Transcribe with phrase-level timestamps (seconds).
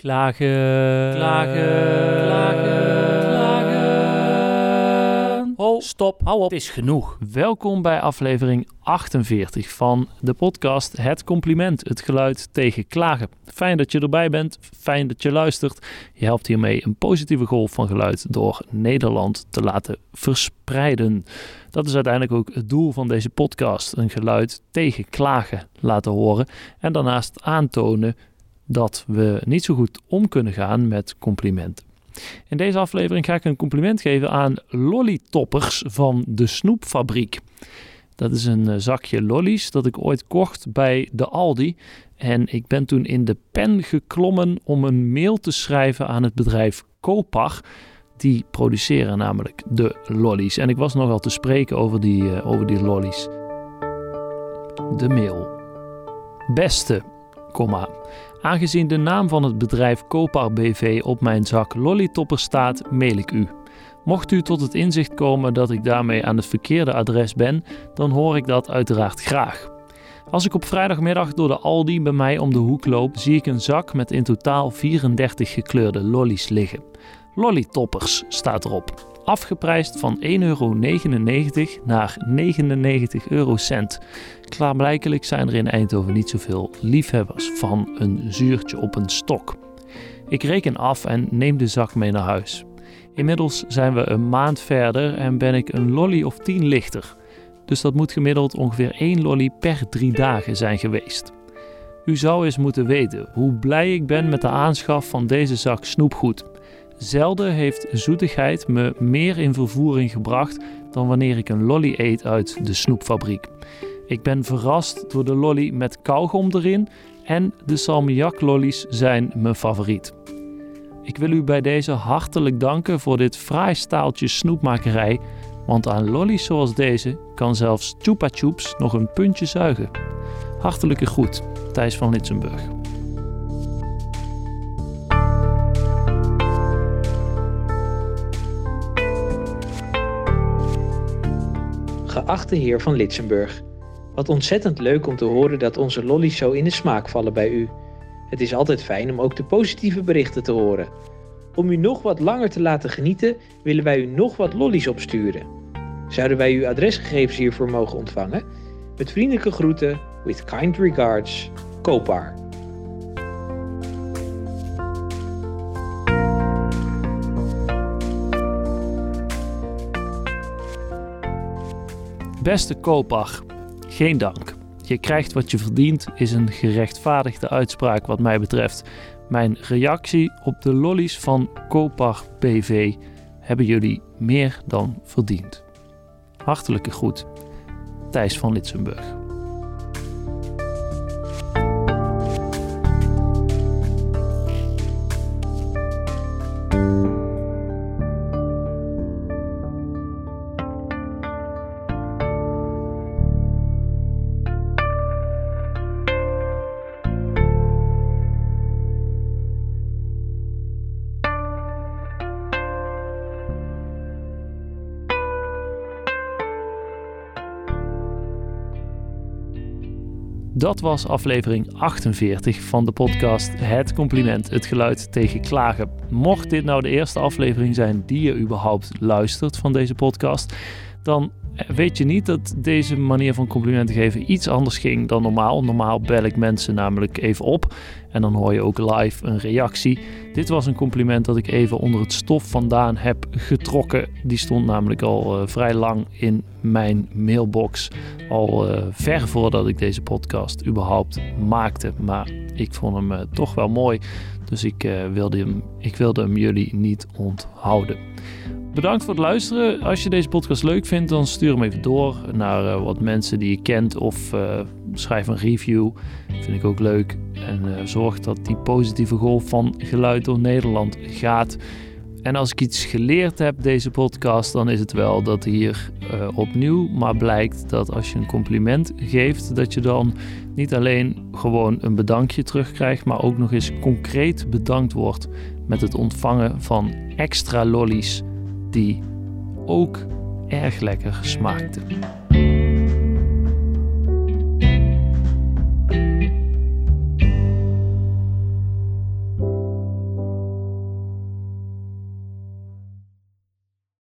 [0.00, 3.94] Klagen, klagen, klagen, klagen.
[5.56, 7.18] Ho, stop, hou op, het is genoeg.
[7.32, 13.28] Welkom bij aflevering 48 van de podcast Het Compliment, het geluid tegen klagen.
[13.44, 15.86] Fijn dat je erbij bent, fijn dat je luistert.
[16.12, 21.24] Je helpt hiermee een positieve golf van geluid door Nederland te laten verspreiden.
[21.70, 26.46] Dat is uiteindelijk ook het doel van deze podcast: een geluid tegen klagen laten horen
[26.78, 28.16] en daarnaast aantonen
[28.72, 31.84] dat we niet zo goed om kunnen gaan met complimenten.
[32.48, 37.38] In deze aflevering ga ik een compliment geven aan lollytoppers van de Snoepfabriek.
[38.14, 41.76] Dat is een eh, zakje lollies dat ik ooit kocht bij de Aldi.
[42.16, 46.34] En ik ben toen in de pen geklommen om een mail te schrijven aan het
[46.34, 47.60] bedrijf Kopar.
[48.16, 50.56] Die produceren namelijk de lollies.
[50.56, 53.28] En ik was nogal te spreken over die, uh, over die lollies.
[54.96, 55.48] De mail.
[56.54, 57.02] Beste,
[58.42, 63.30] Aangezien de naam van het bedrijf Kopar BV op mijn zak lollytopper staat, mail ik
[63.30, 63.48] u.
[64.04, 68.10] Mocht u tot het inzicht komen dat ik daarmee aan het verkeerde adres ben, dan
[68.10, 69.68] hoor ik dat uiteraard graag.
[70.30, 73.46] Als ik op vrijdagmiddag door de Aldi bij mij om de hoek loop, zie ik
[73.46, 76.82] een zak met in totaal 34 gekleurde lollies liggen.
[77.34, 79.09] Lollytoppers staat erop.
[79.30, 80.74] Afgeprijsd van 1,99 euro
[81.84, 84.00] naar 99 eurocent.
[84.48, 89.56] Klaarblijkelijk zijn er in Eindhoven niet zoveel liefhebbers van een zuurtje op een stok.
[90.28, 92.64] Ik reken af en neem de zak mee naar huis.
[93.14, 97.16] Inmiddels zijn we een maand verder en ben ik een lolly of 10 lichter.
[97.64, 101.32] Dus dat moet gemiddeld ongeveer 1 lolly per 3 dagen zijn geweest.
[102.04, 105.84] U zou eens moeten weten hoe blij ik ben met de aanschaf van deze zak
[105.84, 106.44] snoepgoed.
[107.00, 112.66] Zelden heeft zoetigheid me meer in vervoering gebracht dan wanneer ik een lolly eet uit
[112.66, 113.48] de snoepfabriek.
[114.06, 116.88] Ik ben verrast door de lolly met kauwgom erin
[117.24, 120.14] en de salmiak-lollies zijn mijn favoriet.
[121.02, 125.20] Ik wil u bij deze hartelijk danken voor dit fraai staaltje snoepmakerij,
[125.66, 129.90] want aan lollies zoals deze kan zelfs Chupa Chups nog een puntje zuigen.
[130.58, 132.79] Hartelijke groet, Thijs van Litsenburg.
[142.30, 143.62] Geachte heer van Litsenburg,
[144.14, 147.50] wat ontzettend leuk om te horen dat onze lollies zo in de smaak vallen bij
[147.50, 147.68] u.
[148.28, 150.88] Het is altijd fijn om ook de positieve berichten te horen.
[151.54, 155.46] Om u nog wat langer te laten genieten, willen wij u nog wat lollies opsturen.
[156.08, 158.44] Zouden wij uw adresgegevens hiervoor mogen ontvangen?
[158.96, 161.50] Met vriendelijke groeten, with kind regards,
[161.82, 162.39] Kopar.
[172.42, 173.40] Beste Kopar,
[173.88, 174.54] geen dank.
[174.82, 178.88] Je krijgt wat je verdient is een gerechtvaardigde uitspraak wat mij betreft.
[179.28, 182.94] Mijn reactie op de lollies van Kopar BV
[183.40, 185.64] hebben jullie meer dan verdiend.
[186.44, 187.26] Hartelijke groet,
[188.10, 189.19] Thijs van Litsenburg.
[220.52, 225.90] Dat was aflevering 48 van de podcast Het Compliment, het geluid tegen klagen.
[226.08, 230.54] Mocht dit nou de eerste aflevering zijn die je überhaupt luistert van deze podcast,
[231.02, 231.32] dan
[231.68, 235.64] weet je niet dat deze manier van complimenten geven iets anders ging dan normaal.
[235.64, 237.74] Normaal bel ik mensen namelijk even op
[238.10, 239.98] en dan hoor je ook live een reactie.
[240.32, 244.08] Dit was een compliment dat ik even onder het stof vandaan heb getrokken.
[244.22, 247.88] Die stond namelijk al uh, vrij lang in mijn mailbox.
[248.28, 251.92] Al uh, ver voordat ik deze podcast überhaupt maakte.
[252.00, 253.98] Maar ik vond hem uh, toch wel mooi.
[254.44, 257.96] Dus ik, wilde hem, ik wilde hem jullie niet onthouden.
[258.80, 259.80] Bedankt voor het luisteren.
[259.82, 263.38] Als je deze podcast leuk vindt, dan stuur hem even door naar uh, wat mensen
[263.38, 264.60] die je kent of uh,
[264.92, 265.90] schrijf een review.
[266.40, 267.16] Vind ik ook leuk.
[267.46, 271.56] En uh, zorg dat die positieve golf van geluid door Nederland gaat.
[272.22, 275.90] En als ik iets geleerd heb deze podcast, dan is het wel dat hier
[276.34, 280.14] opnieuw maar blijkt dat als je een compliment geeft, dat je dan
[280.54, 285.28] niet alleen gewoon een bedankje terugkrijgt, maar ook nog eens concreet bedankt wordt
[285.66, 288.22] met het ontvangen van extra lollies
[288.72, 289.02] die
[289.66, 289.98] ook
[290.48, 291.80] erg lekker smaakte.